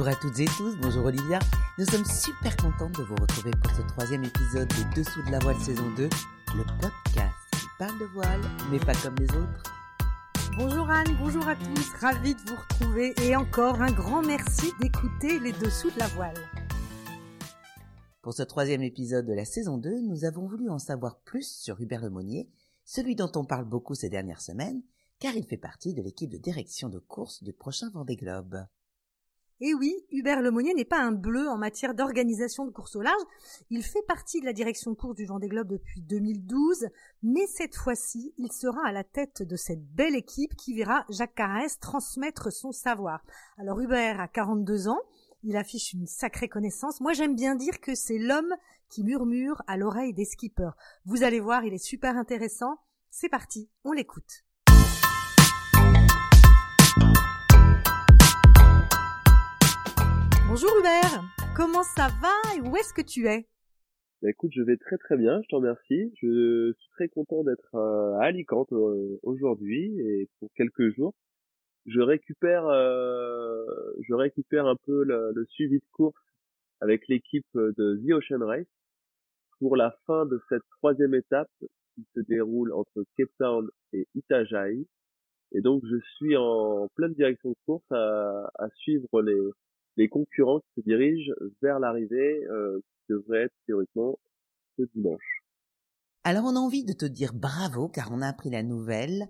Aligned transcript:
Bonjour 0.00 0.16
à 0.16 0.18
toutes 0.18 0.40
et 0.40 0.46
tous, 0.56 0.76
bonjour 0.80 1.04
Olivia. 1.04 1.38
Nous 1.76 1.84
sommes 1.84 2.06
super 2.06 2.56
contentes 2.56 2.96
de 2.96 3.02
vous 3.02 3.16
retrouver 3.16 3.50
pour 3.50 3.70
ce 3.70 3.82
troisième 3.82 4.24
épisode 4.24 4.66
de 4.66 4.96
Dessous 4.96 5.22
de 5.26 5.30
la 5.30 5.38
voile 5.40 5.60
saison 5.60 5.90
2, 5.94 6.04
le 6.04 6.80
podcast 6.80 7.34
qui 7.52 7.66
parle 7.78 7.98
de 7.98 8.06
voile, 8.06 8.40
mais 8.70 8.78
pas 8.78 8.94
comme 8.94 9.16
les 9.16 9.28
autres. 9.36 9.62
Bonjour 10.56 10.88
Anne, 10.88 11.14
bonjour 11.18 11.46
à 11.46 11.54
tous, 11.54 11.92
ravi 12.00 12.34
de 12.34 12.40
vous 12.46 12.56
retrouver 12.56 13.12
et 13.22 13.36
encore 13.36 13.82
un 13.82 13.92
grand 13.92 14.22
merci 14.22 14.72
d'écouter 14.80 15.38
les 15.38 15.52
Dessous 15.52 15.90
de 15.90 15.98
la 15.98 16.08
voile. 16.08 16.48
Pour 18.22 18.32
ce 18.32 18.42
troisième 18.42 18.82
épisode 18.82 19.26
de 19.26 19.34
la 19.34 19.44
saison 19.44 19.76
2, 19.76 20.00
nous 20.00 20.24
avons 20.24 20.46
voulu 20.46 20.70
en 20.70 20.78
savoir 20.78 21.18
plus 21.18 21.46
sur 21.46 21.78
Hubert 21.78 22.00
Lemonnier, 22.00 22.48
celui 22.86 23.16
dont 23.16 23.32
on 23.36 23.44
parle 23.44 23.66
beaucoup 23.66 23.94
ces 23.94 24.08
dernières 24.08 24.40
semaines, 24.40 24.80
car 25.18 25.36
il 25.36 25.44
fait 25.44 25.58
partie 25.58 25.92
de 25.92 26.00
l'équipe 26.00 26.30
de 26.30 26.38
direction 26.38 26.88
de 26.88 27.00
course 27.00 27.42
du 27.42 27.52
prochain 27.52 27.90
Vendée 27.90 28.16
Globe. 28.16 28.64
Et 29.62 29.74
oui, 29.74 29.94
Hubert 30.10 30.40
Lemonnier 30.40 30.72
n'est 30.72 30.86
pas 30.86 31.00
un 31.00 31.12
bleu 31.12 31.46
en 31.46 31.58
matière 31.58 31.94
d'organisation 31.94 32.64
de 32.64 32.70
course 32.70 32.96
au 32.96 33.02
large. 33.02 33.22
Il 33.68 33.82
fait 33.82 34.02
partie 34.08 34.40
de 34.40 34.46
la 34.46 34.54
direction 34.54 34.94
course 34.94 35.16
du 35.16 35.26
Vendée 35.26 35.48
Globe 35.48 35.68
depuis 35.68 36.00
2012, 36.00 36.88
mais 37.22 37.46
cette 37.46 37.76
fois-ci, 37.76 38.32
il 38.38 38.52
sera 38.52 38.80
à 38.86 38.92
la 38.92 39.04
tête 39.04 39.42
de 39.42 39.56
cette 39.56 39.84
belle 39.84 40.16
équipe 40.16 40.56
qui 40.56 40.74
verra 40.74 41.04
Jacques 41.10 41.34
Carès 41.34 41.78
transmettre 41.78 42.50
son 42.50 42.72
savoir. 42.72 43.22
Alors 43.58 43.78
Hubert 43.80 44.18
a 44.18 44.28
42 44.28 44.88
ans, 44.88 45.00
il 45.42 45.58
affiche 45.58 45.92
une 45.92 46.06
sacrée 46.06 46.48
connaissance. 46.48 47.02
Moi, 47.02 47.12
j'aime 47.12 47.36
bien 47.36 47.54
dire 47.54 47.80
que 47.80 47.94
c'est 47.94 48.18
l'homme 48.18 48.54
qui 48.88 49.04
murmure 49.04 49.62
à 49.66 49.76
l'oreille 49.76 50.14
des 50.14 50.24
skippers. 50.24 50.72
Vous 51.04 51.22
allez 51.22 51.40
voir, 51.40 51.64
il 51.64 51.74
est 51.74 51.84
super 51.84 52.16
intéressant. 52.16 52.78
C'est 53.10 53.28
parti, 53.28 53.68
on 53.84 53.92
l'écoute. 53.92 54.44
Bonjour 60.50 60.70
Hubert, 60.80 61.22
comment 61.56 61.84
ça 61.84 62.08
va 62.20 62.56
et 62.56 62.60
où 62.60 62.76
est-ce 62.76 62.92
que 62.92 63.02
tu 63.02 63.28
es? 63.28 63.46
Bah, 64.20 64.30
Écoute, 64.30 64.50
je 64.52 64.62
vais 64.62 64.76
très 64.76 64.98
très 64.98 65.16
bien, 65.16 65.40
je 65.44 65.48
te 65.48 65.54
remercie. 65.54 66.12
Je 66.20 66.72
suis 66.76 66.90
très 66.90 67.06
content 67.06 67.44
d'être 67.44 67.72
euh, 67.76 68.18
à 68.18 68.24
Alicante 68.24 68.72
euh, 68.72 69.20
aujourd'hui 69.22 69.96
et 70.00 70.28
pour 70.40 70.50
quelques 70.56 70.92
jours. 70.96 71.14
Je 71.86 72.00
récupère, 72.00 72.66
euh, 72.66 73.64
je 74.02 74.12
récupère 74.12 74.66
un 74.66 74.74
peu 74.86 75.04
le, 75.04 75.46
suivi 75.50 75.78
de 75.78 75.84
course 75.92 76.20
avec 76.80 77.06
l'équipe 77.06 77.46
de 77.54 78.00
The 78.04 78.10
Ocean 78.14 78.44
Race 78.44 78.66
pour 79.60 79.76
la 79.76 79.94
fin 80.04 80.26
de 80.26 80.42
cette 80.48 80.64
troisième 80.78 81.14
étape 81.14 81.52
qui 81.94 82.04
se 82.16 82.20
déroule 82.22 82.72
entre 82.72 83.04
Cape 83.16 83.30
Town 83.38 83.70
et 83.92 84.08
Itajaí. 84.16 84.84
Et 85.52 85.60
donc 85.60 85.84
je 85.88 86.00
suis 86.16 86.36
en 86.36 86.88
pleine 86.96 87.14
direction 87.14 87.50
de 87.50 87.56
course 87.66 87.92
à 87.92 88.68
suivre 88.74 89.22
les, 89.22 89.38
les 89.96 90.08
concurrents 90.08 90.60
qui 90.60 90.80
se 90.80 90.80
dirigent 90.80 91.32
vers 91.62 91.78
l'arrivée 91.78 92.44
euh, 92.46 92.80
qui 92.80 93.12
devrait 93.12 93.44
être 93.44 93.54
théoriquement 93.66 94.18
ce 94.78 94.82
dimanche. 94.94 95.42
Alors 96.24 96.44
on 96.44 96.56
a 96.56 96.60
envie 96.60 96.84
de 96.84 96.92
te 96.92 97.06
dire 97.06 97.32
bravo 97.34 97.88
car 97.88 98.10
on 98.12 98.20
a 98.20 98.28
appris 98.28 98.50
la 98.50 98.62
nouvelle 98.62 99.28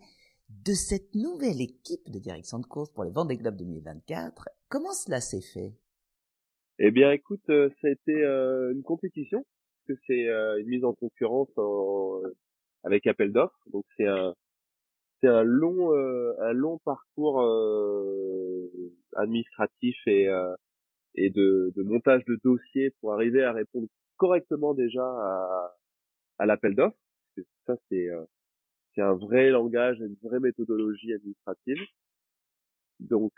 de 0.48 0.72
cette 0.72 1.14
nouvelle 1.14 1.60
équipe 1.60 2.10
de 2.10 2.18
direction 2.18 2.58
de 2.58 2.66
course 2.66 2.90
pour 2.92 3.04
le 3.04 3.10
Vendée 3.10 3.36
Globe 3.36 3.56
2024. 3.56 4.48
Comment 4.68 4.92
cela 4.92 5.20
s'est 5.20 5.40
fait? 5.40 5.74
Eh 6.78 6.90
bien 6.90 7.12
écoute, 7.12 7.48
euh, 7.50 7.68
ça 7.80 7.88
a 7.88 7.90
été 7.90 8.12
euh, 8.24 8.72
une 8.72 8.82
compétition, 8.82 9.44
parce 9.86 9.98
que 9.98 10.04
c'est 10.06 10.28
euh, 10.28 10.58
une 10.60 10.68
mise 10.68 10.84
en 10.84 10.94
concurrence 10.94 11.50
en, 11.56 12.22
avec 12.84 13.06
appel 13.06 13.32
d'offres. 13.32 13.60
Donc 13.72 13.84
c'est 13.96 14.06
un 14.06 14.34
c'est 15.20 15.28
un 15.28 15.42
long 15.42 15.94
euh, 15.94 16.34
un 16.40 16.52
long 16.52 16.78
parcours 16.84 17.42
euh, 17.42 18.70
administratif 19.16 19.96
et 20.06 20.28
euh, 20.28 20.54
et 21.16 21.30
de, 21.30 21.72
de, 21.76 21.82
montage 21.82 22.24
de 22.26 22.38
dossier 22.44 22.90
pour 23.00 23.12
arriver 23.12 23.42
à 23.44 23.52
répondre 23.52 23.88
correctement 24.16 24.74
déjà 24.74 25.04
à, 25.04 25.76
à 26.38 26.46
l'appel 26.46 26.74
d'offres 26.74 26.96
ça 27.66 27.76
c'est 27.88 28.08
c'est 28.94 29.02
un 29.02 29.14
vrai 29.14 29.50
langage 29.50 29.98
une 30.00 30.16
vraie 30.22 30.40
méthodologie 30.40 31.12
administrative. 31.12 31.78
Donc 33.00 33.32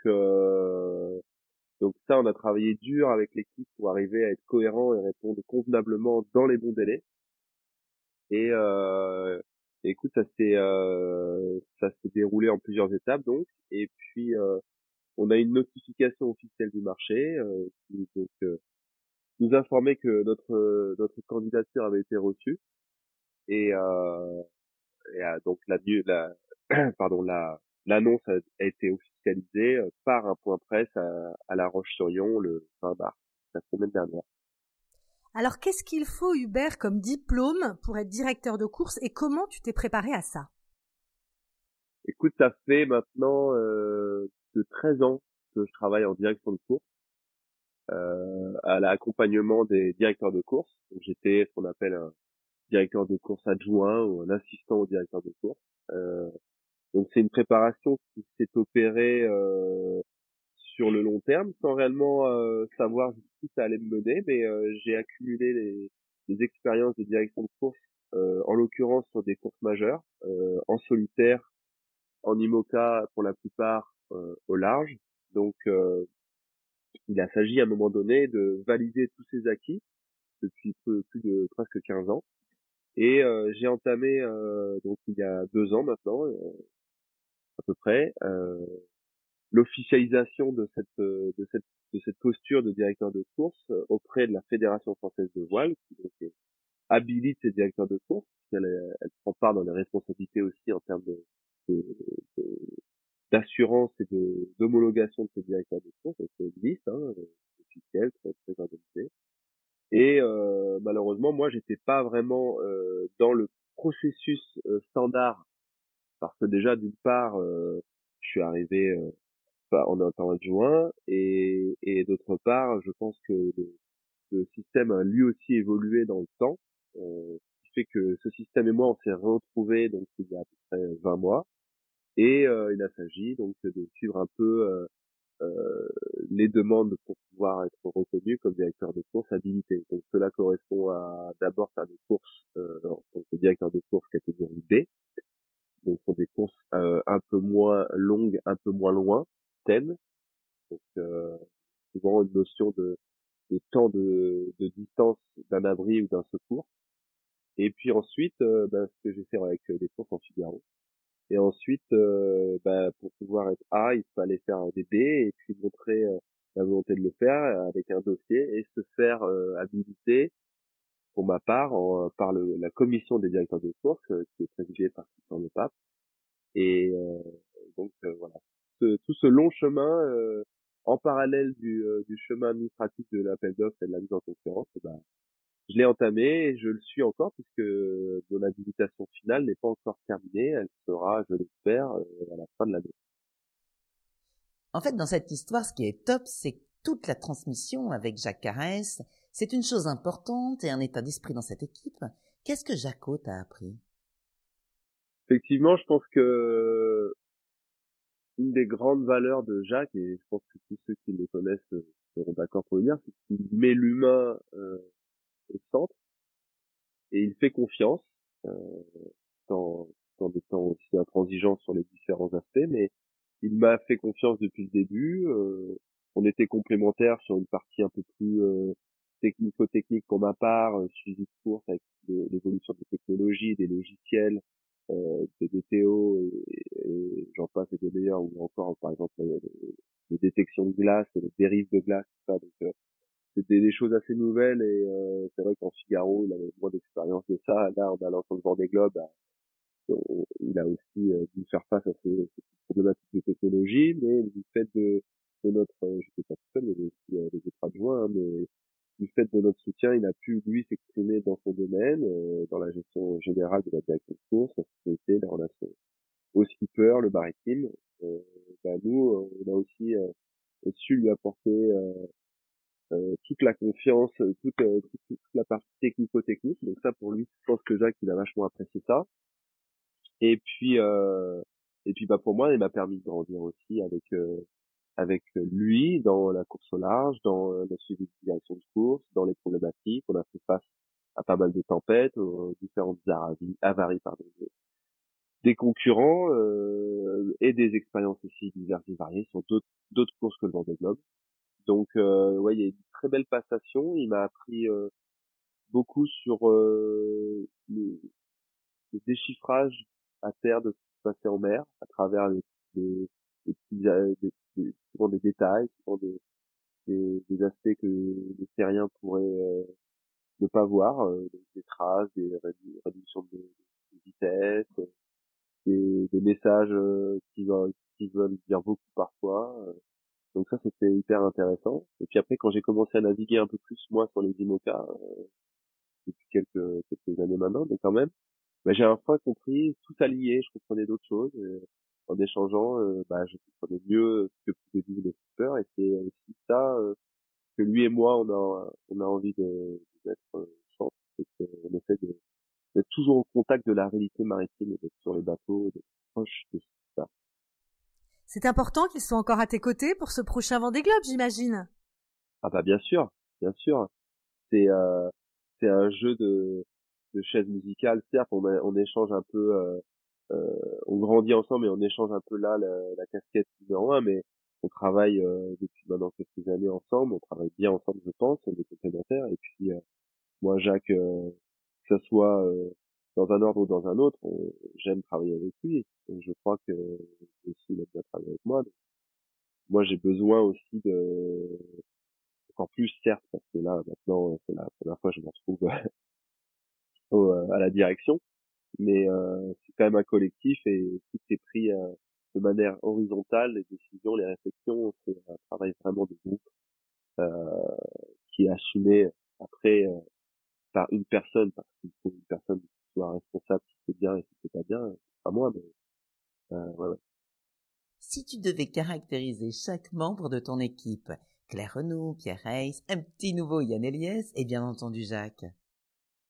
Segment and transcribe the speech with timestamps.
[1.81, 5.41] donc ça on a travaillé dur avec l'équipe pour arriver à être cohérent et répondre
[5.47, 7.03] convenablement dans les bons délais.
[8.31, 9.39] Et euh,
[9.83, 14.59] écoute, ça s'est euh, ça s'est déroulé en plusieurs étapes donc, et puis euh,
[15.17, 18.59] on a une notification officielle du marché euh, qui donc euh,
[19.39, 22.59] nous informait que notre notre candidature avait été reçue
[23.47, 24.43] et, euh,
[25.15, 25.77] et donc la,
[26.97, 32.39] pardon la l'annonce a, a, été officialisée par un point presse à, à La Roche-sur-Yon
[32.39, 33.17] le 20 mars
[33.53, 34.23] la semaine dernière.
[35.35, 39.61] Alors qu'est-ce qu'il faut, Hubert, comme diplôme pour être directeur de course et comment tu
[39.61, 40.49] t'es préparé à ça?
[42.05, 45.21] Écoute, ça fait maintenant euh, de 13 ans
[45.55, 46.83] que je travaille en direction de course,
[47.91, 50.71] euh, à l'accompagnement des directeurs de course.
[51.01, 52.13] J'étais ce qu'on appelle un
[52.69, 55.59] directeur de course adjoint ou un assistant au directeur de course.
[55.91, 56.29] Euh,
[56.93, 60.01] donc c'est une préparation qui s'est opérée euh,
[60.75, 64.73] sur le long terme sans réellement euh, savoir jusqu'où ça allait me mener, mais euh,
[64.83, 65.91] j'ai accumulé les,
[66.27, 67.77] les, expériences de direction de course,
[68.15, 70.01] euh, en l'occurrence sur des courses majeures,
[70.67, 71.51] en solitaire,
[72.23, 73.93] en IMOCA pour la plupart
[74.47, 74.95] au large.
[75.33, 75.55] Donc
[77.07, 79.81] il a s'agit à un moment donné de valider tous ces acquis
[80.41, 82.23] depuis plus, plus de presque 15 ans.
[82.95, 83.23] Et
[83.55, 84.21] j'ai entamé
[84.85, 88.13] donc il y a deux ans maintenant à peu près
[89.53, 94.27] l'officialisation de cette euh, de cette de cette posture de directeur de course euh, auprès
[94.27, 96.31] de la Fédération française de voile qui donc
[96.89, 98.65] habilite ses directeurs de course elle,
[99.01, 101.03] elle prend part dans les responsabilités aussi en termes
[101.67, 101.83] de,
[103.31, 107.13] d'assurance et de d'homologation de ces directeurs de course donc existe hein,
[107.61, 109.11] officiel très très organisé.
[109.91, 115.45] Et euh, malheureusement moi j'étais pas vraiment euh, dans le processus euh, standard
[116.19, 118.95] parce que déjà d'une part je suis arrivé
[119.87, 121.75] en un temps adjoint et,
[122.07, 123.51] d'autre part, je pense que
[124.31, 126.57] le, système a lui aussi évolué dans le temps,
[126.95, 130.35] euh, ce qui fait que ce système et moi on s'est retrouvés donc il y
[130.35, 131.45] a à peu près 20 mois
[132.17, 134.87] et euh, il a s'agit donc de suivre un peu euh,
[135.43, 135.87] euh,
[136.29, 139.83] les demandes pour pouvoir être reconnu comme directeur de course habilité.
[139.91, 144.07] Donc cela correspond à d'abord faire des courses euh, en tant que directeur de course
[144.09, 144.75] catégorie B.
[145.85, 149.25] Donc sont des courses euh, un peu moins longues, un peu moins loin,
[149.67, 151.37] donc euh,
[151.93, 152.97] souvent une notion de,
[153.51, 155.17] de temps de, de distance
[155.49, 156.65] d'un abri ou d'un secours.
[157.57, 160.61] Et puis ensuite, euh, ben, ce que j'ai fait avec des courses en Figaro.
[161.29, 165.55] Et ensuite, euh, ben, pour pouvoir être A, il fallait faire des B et puis
[165.61, 166.03] montrer
[166.55, 169.23] la volonté de le faire avec un dossier et se faire
[169.59, 170.31] habiliter
[171.13, 171.71] pour ma part
[172.17, 175.73] par le, la commission des directeurs de course qui est présidée par Le Pape
[176.55, 176.93] et
[177.77, 178.35] donc voilà
[179.05, 180.43] tout ce long chemin
[180.85, 184.67] en parallèle du, du chemin administratif de l'appel d'offres et de la mise en concurrence,
[184.83, 184.99] ben,
[185.69, 187.65] je l'ai entamé et je le suis encore puisque
[188.31, 190.49] mon habilitation finale n'est pas encore terminée.
[190.49, 192.93] Elle sera, je l'espère, à la fin de l'année.
[194.73, 198.41] En fait, dans cette histoire, ce qui est top, c'est toute la transmission avec Jacques
[198.41, 199.01] Carès.
[199.31, 202.03] C'est une chose importante et un état d'esprit dans cette équipe.
[202.43, 203.77] Qu'est-ce que Jaco t'a appris?
[205.29, 207.13] Effectivement, je pense que
[208.37, 211.73] une des grandes valeurs de Jacques, et je pense que tous ceux qui le connaissent
[212.15, 214.77] seront d'accord pour le dire, c'est qu'il met l'humain euh,
[215.53, 215.95] au centre
[217.11, 218.01] et il fait confiance
[218.45, 218.51] euh,
[219.49, 219.87] dans,
[220.19, 222.89] dans des temps aussi intransigeants sur les différents aspects, mais
[223.41, 225.27] il m'a fait confiance depuis le début.
[225.27, 225.77] Euh,
[226.15, 228.73] on était complémentaires sur une partie un peu plus euh,
[229.21, 234.41] technico-technique pour ma part, euh, suivi de course avec l'évolution des technologies, des logiciels,
[234.89, 236.42] euh, des DTO et,
[236.83, 241.31] et j'en passe et des meilleurs, ou encore par exemple les, détections de glace, les
[241.39, 242.33] dérives de glace, tout ça.
[242.33, 242.71] Donc euh,
[243.35, 247.23] c'était des choses assez nouvelles et euh, c'est vrai qu'en Figaro, il avait moins d'expérience
[247.29, 247.69] de ça.
[247.75, 249.09] Là, en allant sur le bord des globes, bah,
[250.39, 252.29] il a aussi euh, dû faire face à ces,
[252.65, 255.01] problématiques de technologie, mais du fait de,
[255.43, 258.07] de notre, euh, je sais pas tout seul, mais aussi euh, les autres adjoints, hein,
[258.13, 258.47] mais
[258.99, 262.05] du fait de notre soutien, il a pu lui s'exprimer dans son domaine,
[262.51, 265.67] dans la gestion générale de la direction de course, la sécurité, les relations
[266.33, 267.69] au skipper, le maritime.
[268.63, 269.93] bah nous, on a aussi
[270.75, 271.71] su lui apporter
[272.93, 274.55] euh, toute la confiance, euh, toute,
[275.07, 276.59] toute, la partie technico-technique.
[276.61, 279.05] Donc ça, pour lui, je pense que Jacques, il a vachement apprécié ça.
[280.21, 281.41] Et puis, euh,
[281.85, 284.03] et puis, bah pour moi, il m'a permis de grandir aussi avec
[284.97, 289.25] avec lui dans la course au large, dans la suivi de direction de course, dans
[289.25, 290.05] les problématiques.
[290.07, 290.63] On a fait face
[291.15, 294.25] à pas mal de tempêtes, aux différentes avaries, avaries pardon,
[295.43, 299.43] des concurrents euh, et des expériences aussi diverses et variées sur
[299.91, 300.97] d'autres courses que le Vendée Globe.
[301.67, 303.95] Donc, euh, ouais, il y a une très belle passation.
[303.95, 304.89] Il m'a appris euh,
[305.71, 307.99] beaucoup sur euh, le,
[308.93, 309.85] le, déchiffrage
[310.21, 312.41] à terre de ce qui en mer, à travers les,
[312.75, 313.09] les,
[313.45, 314.13] les petits, euh,
[314.91, 316.19] souvent des détails, souvent des,
[316.87, 317.87] des, des aspects que
[318.39, 319.63] les terriens pourraient euh,
[320.39, 321.09] ne pas voir,
[321.55, 322.39] des traces, des
[322.85, 323.39] réductions de
[324.05, 324.67] vitesse,
[325.65, 326.73] des, des messages
[327.35, 327.47] qui,
[327.97, 329.55] qui veulent dire beaucoup parfois.
[330.35, 331.85] Donc ça, c'était hyper intéressant.
[332.01, 334.87] Et puis après, quand j'ai commencé à naviguer un peu plus, moi, sur les IMOCA,
[334.89, 335.23] euh,
[336.07, 338.09] depuis quelques, quelques années maintenant, mais quand même,
[338.65, 341.31] bah, j'ai enfin compris, tout allié, je comprenais d'autres choses.
[342.07, 345.57] en échangeant, euh, bah, je comprenais mieux ce que pouvaient vivre les skippers.
[345.59, 346.95] Et c'est aussi ça euh,
[347.57, 350.45] que lui et moi, on a, on a envie de, d'être euh,
[351.17, 352.17] c'est qu'on essaie de,
[352.75, 356.59] d'être toujours au contact de la réalité maritime, d'être sur les bateaux, d'être proche de
[356.95, 357.07] ça.
[358.25, 361.67] C'est important qu'ils soient encore à tes côtés pour ce prochain Vendée Globe, j'imagine.
[362.41, 363.09] Ah bah bien sûr,
[363.41, 363.87] bien sûr.
[364.49, 365.09] C'est euh,
[365.59, 366.65] c'est un jeu de
[367.13, 368.01] de chaise musicale.
[368.11, 369.79] Certes, on, on échange un peu, euh,
[370.31, 370.47] euh,
[370.87, 374.23] on grandit ensemble et on échange un peu là la, la casquette numéro un, mais
[374.63, 377.13] on travaille euh, depuis maintenant quelques années ensemble.
[377.13, 379.27] On travaille bien ensemble, je pense, on est complémentaires.
[379.27, 379.79] Et puis euh,
[380.41, 381.29] moi, Jacques, euh,
[381.99, 382.45] soit
[383.15, 384.19] dans un ordre ou dans un autre,
[384.75, 386.73] j'aime travailler avec lui et je crois que
[387.47, 388.63] aussi il a bien travaillé avec moi.
[389.69, 391.59] moi, j'ai besoin aussi de
[392.49, 395.59] encore plus certes parce que là maintenant c'est la première fois que je me retrouve
[397.13, 398.19] euh, à la direction,
[398.79, 401.93] mais euh, c'est quand même un collectif et tout est pris euh,
[402.35, 406.41] de manière horizontale, les décisions, les réflexions, c'est un travail vraiment de groupe
[407.19, 407.75] euh,
[408.31, 409.07] qui est assumé
[409.39, 409.85] après
[410.71, 411.67] par une personne parce
[412.33, 412.61] personne
[412.93, 414.79] soit responsable si c'est bien et si c'est pas bien,
[415.23, 416.97] pas moi, mais euh, ouais, ouais.
[417.99, 421.11] Si tu devais caractériser chaque membre de ton équipe,
[421.47, 425.45] Claire Renaud, Pierre Hayes, un petit nouveau Yann Eliès et bien entendu Jacques.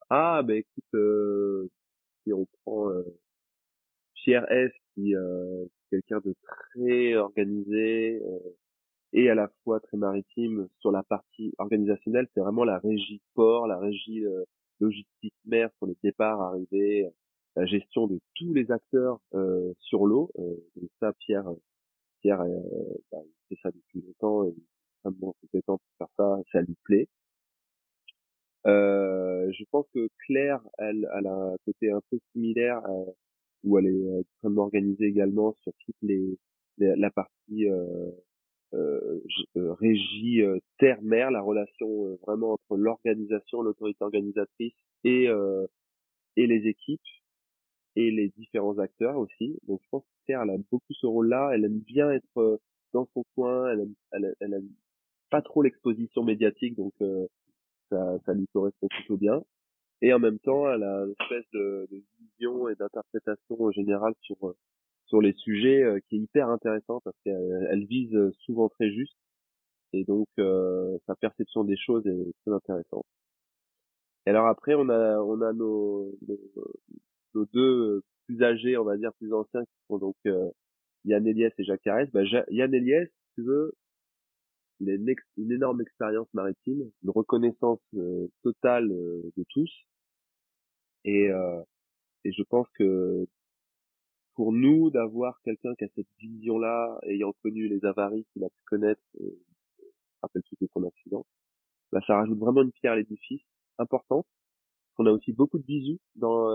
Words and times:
Ah, 0.10 0.42
ben 0.44 0.58
écoute, 0.58 0.94
euh, 0.94 1.70
si 2.24 2.34
on 2.34 2.46
prend 2.64 2.90
euh, 2.90 3.04
Pierre 4.16 4.50
S 4.52 4.72
qui 4.94 5.16
euh, 5.16 5.66
quelqu'un 5.90 6.20
de 6.24 6.36
très 6.44 7.16
organisé 7.16 8.22
euh, 8.24 8.58
et 9.14 9.30
à 9.30 9.36
la 9.36 9.50
fois 9.64 9.80
très 9.80 9.98
maritime 9.98 10.68
sur 10.80 10.92
la 10.92 11.04
partie 11.04 11.54
organisationnelle, 11.58 12.28
c'est 12.34 12.42
vraiment 12.42 12.64
la 12.64 12.78
régie 12.80 13.22
port, 13.34 13.68
la 13.68 13.80
régie 13.80 14.24
logistique 14.80 15.34
mer 15.46 15.70
sur 15.78 15.88
les 15.88 15.98
départs, 16.04 16.42
arrivées, 16.42 17.10
la 17.56 17.66
gestion 17.66 18.08
de 18.08 18.20
tous 18.36 18.54
les 18.54 18.72
acteurs 18.72 19.20
euh, 19.34 19.74
sur 19.80 20.06
l'eau. 20.06 20.32
Euh, 20.40 20.56
ça, 21.00 21.14
Pierre, 21.14 21.46
Pierre, 22.22 22.42
euh, 22.42 22.60
bah, 23.12 23.20
il 23.24 23.56
fait 23.56 23.62
ça 23.62 23.72
depuis 23.72 24.02
longtemps, 24.02 24.46
il 24.46 24.50
est 24.50 24.64
extrêmement 24.96 25.36
compétent 25.42 25.78
pour 25.78 25.98
faire 25.98 26.08
ça, 26.18 26.42
ça 26.52 26.62
lui 26.62 26.76
plaît. 26.84 27.08
Euh, 28.66 29.52
je 29.52 29.64
pense 29.72 29.86
que 29.94 30.08
Claire, 30.26 30.62
elle, 30.78 31.08
elle 31.18 31.28
a 31.28 31.36
un 31.36 31.56
côté 31.66 31.92
un 31.92 32.02
peu 32.10 32.18
similaire, 32.32 32.82
euh, 32.90 33.12
où 33.64 33.78
elle 33.78 33.88
est 33.88 34.20
extrêmement 34.22 34.64
organisée 34.64 35.06
également 35.06 35.56
sur 35.62 35.74
toute 35.86 35.96
les, 36.02 36.38
la 36.78 37.12
partie 37.12 37.68
euh, 38.74 39.22
régie 39.56 40.42
terre-mer, 40.80 41.32
la 41.32 41.42
relation 41.42 42.18
vraiment 42.26 42.54
entre 42.54 42.78
l'organisation, 42.78 43.62
l'autorité 43.62 44.04
organisatrice 44.04 44.74
et 45.04 45.28
et 46.36 46.48
les 46.48 46.68
équipes 46.68 47.02
et 47.96 48.10
les 48.10 48.30
différents 48.30 48.78
acteurs 48.80 49.18
aussi. 49.18 49.60
Donc 49.68 49.82
je 49.84 49.90
pense 49.90 50.04
que 50.04 50.26
Terre, 50.26 50.42
elle 50.42 50.50
a 50.50 50.58
beaucoup 50.72 50.94
ce 50.94 51.06
rôle-là. 51.06 51.52
Elle 51.54 51.66
aime 51.66 51.80
bien 51.80 52.12
être 52.12 52.60
dans 52.94 53.08
son 53.14 53.24
coin. 53.36 53.70
Elle 53.72 53.82
aime, 53.82 53.94
elle, 54.40 54.54
aime 54.54 54.70
pas 55.30 55.42
trop 55.42 55.62
l'exposition 55.62 56.24
médiatique, 56.24 56.76
donc 56.76 56.94
ça, 57.90 58.20
ça 58.26 58.34
lui 58.34 58.48
correspond 58.54 58.88
plutôt 58.88 59.18
bien. 59.18 59.44
Et 60.02 60.12
en 60.14 60.20
même 60.20 60.40
temps, 60.40 60.70
elle 60.70 60.84
a 60.84 61.06
une 61.06 61.14
espèce 61.22 61.50
de, 61.54 61.88
de 61.92 62.04
vision 62.20 62.68
et 62.68 62.76
d'interprétation 62.76 63.72
générale 63.72 64.14
sur 64.22 64.36
sur 65.06 65.22
les 65.22 65.34
sujets 65.34 65.84
qui 66.08 66.16
est 66.16 66.20
hyper 66.20 66.50
intéressant 66.50 67.02
parce 67.04 67.18
qu'elle 67.24 67.68
elle 67.70 67.86
vise 67.86 68.18
souvent 68.40 68.70
très 68.70 68.92
juste 68.92 69.18
et 69.94 70.04
donc 70.04 70.28
sa 70.38 71.16
perception 71.20 71.64
des 71.64 71.78
choses 71.78 72.06
est 72.08 72.34
très 72.44 72.54
intéressante. 72.54 73.06
Et 74.26 74.30
alors 74.30 74.48
après, 74.48 74.74
on 74.76 74.90
a 74.90 75.20
on 75.20 75.42
a 75.42 75.54
nos, 75.54 76.12
nos, 77.36 77.46
deux 77.54 78.02
plus 78.26 78.42
âgés, 78.42 78.78
on 78.78 78.86
va 78.86 78.98
dire 78.98 79.14
plus 79.20 79.34
anciens, 79.34 79.64
qui 79.64 79.76
sont 79.90 79.98
donc 79.98 80.16
Yann 81.06 81.28
Eliès 81.28 81.54
et 81.58 81.64
Jacques 81.64 81.82
Carès. 81.82 82.10
Bah, 82.12 82.24
Yann 82.50 82.74
Eliès, 82.74 83.08
si 83.08 83.34
tu 83.36 83.44
veux, 83.44 83.74
il 84.80 84.90
a 84.90 84.94
une, 85.38 85.52
énorme 85.52 85.82
expérience 85.82 86.28
maritime, 86.34 86.90
une 87.04 87.10
reconnaissance 87.10 87.80
euh, 87.96 88.28
totale 88.44 88.92
euh, 88.92 89.22
de 89.38 89.46
tous. 89.50 89.72
Et, 91.06 91.30
euh, 91.30 91.62
et 92.24 92.32
je 92.32 92.44
pense 92.44 92.68
que 92.78 93.26
pour 94.36 94.52
nous, 94.52 94.90
d'avoir 94.90 95.42
quelqu'un 95.44 95.76
qui 95.76 95.86
a 95.86 95.88
cette 95.96 96.08
vision-là, 96.20 97.00
ayant 97.04 97.34
connu 97.44 97.68
les 97.68 97.84
avaries 97.86 98.26
qu'il 98.34 98.44
a 98.44 98.50
pu 98.50 98.64
connaître, 98.66 99.02
et, 99.20 99.38
rappelle 100.22 100.44
surtout 100.48 100.68
son 100.74 100.86
accident, 100.86 101.26
bah, 101.92 102.02
ça 102.08 102.16
rajoute 102.16 102.40
vraiment 102.40 102.62
une 102.62 102.72
pierre 102.72 102.94
à 102.94 102.96
l'édifice 102.96 103.42
importante. 103.78 104.26
On 104.98 105.06
a 105.06 105.12
aussi 105.12 105.34
beaucoup 105.34 105.58
de 105.58 105.66
visu 105.66 106.00
dans, 106.16 106.46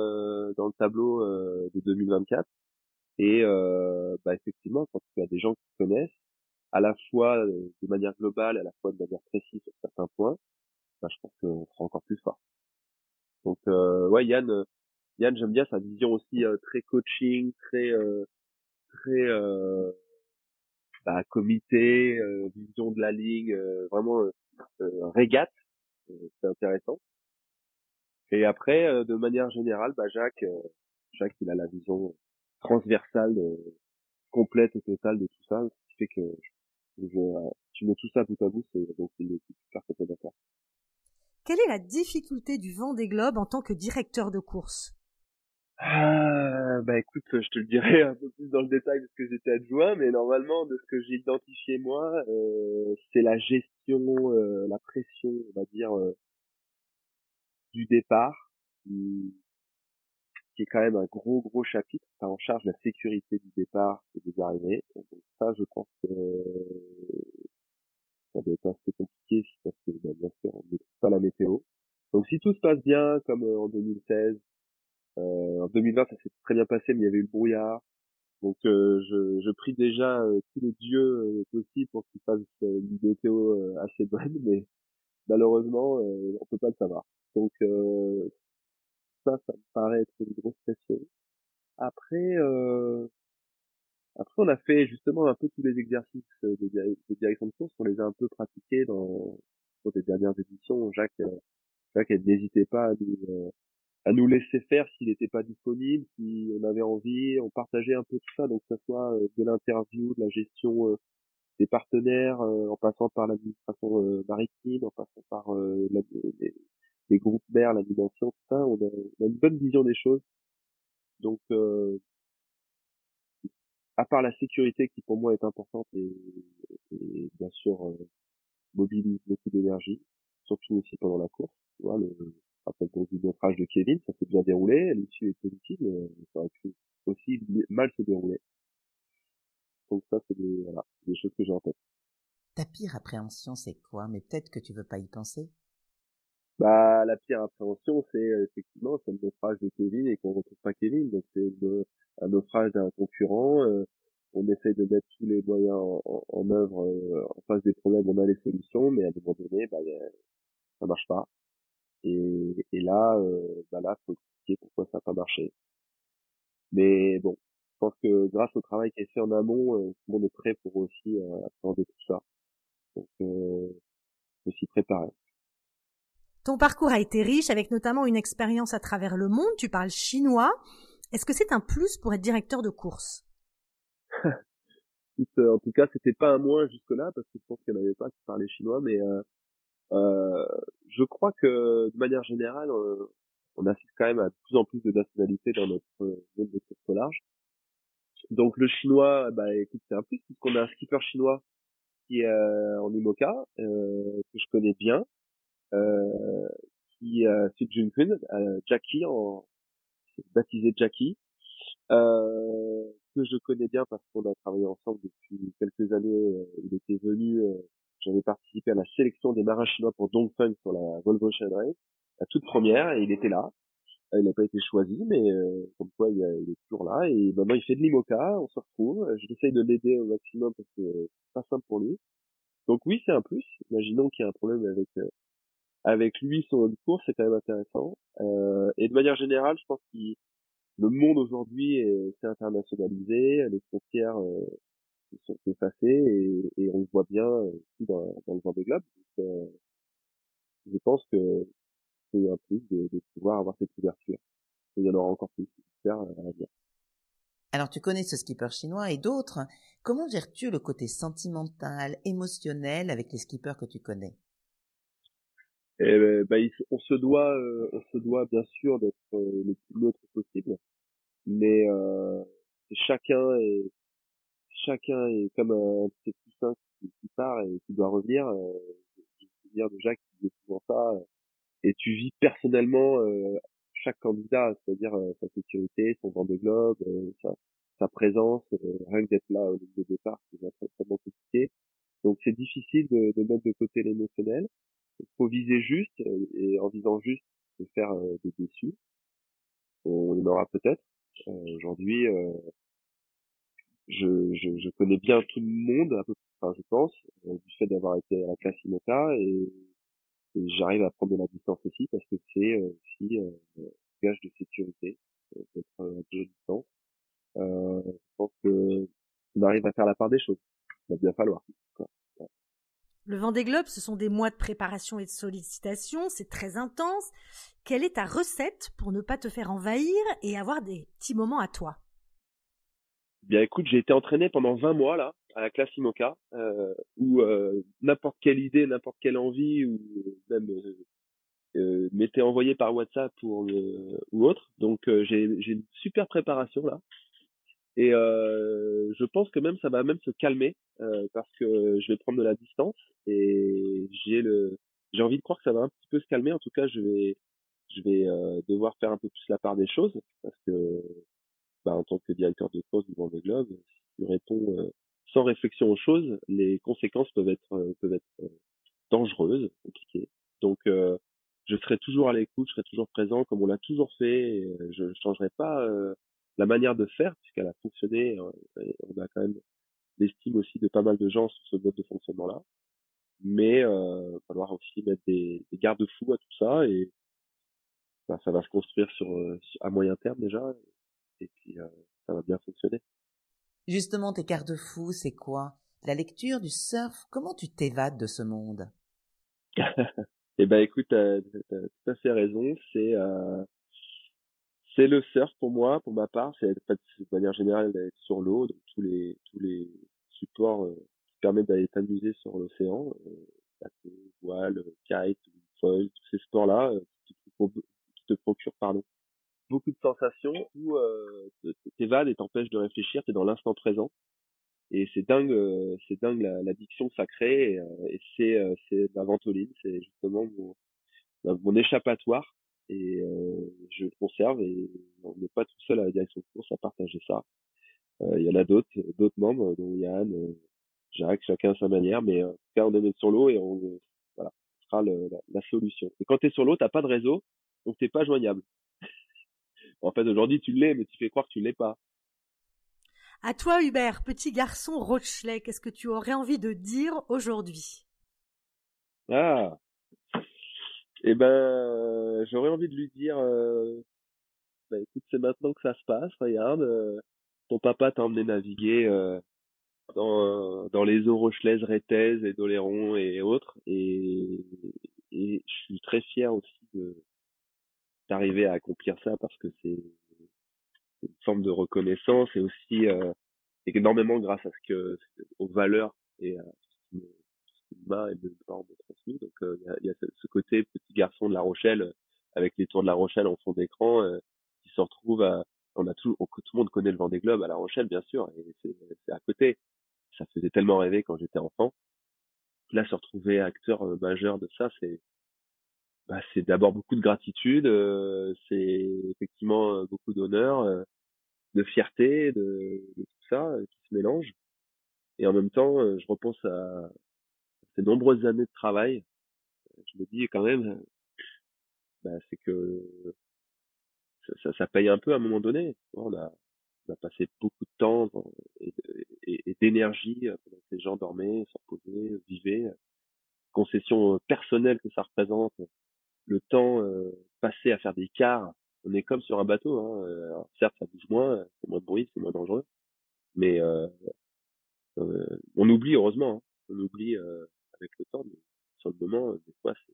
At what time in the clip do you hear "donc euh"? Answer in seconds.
13.45-14.09, 78.43-79.01, 121.21-121.99, 172.97-173.69, 248.97-249.47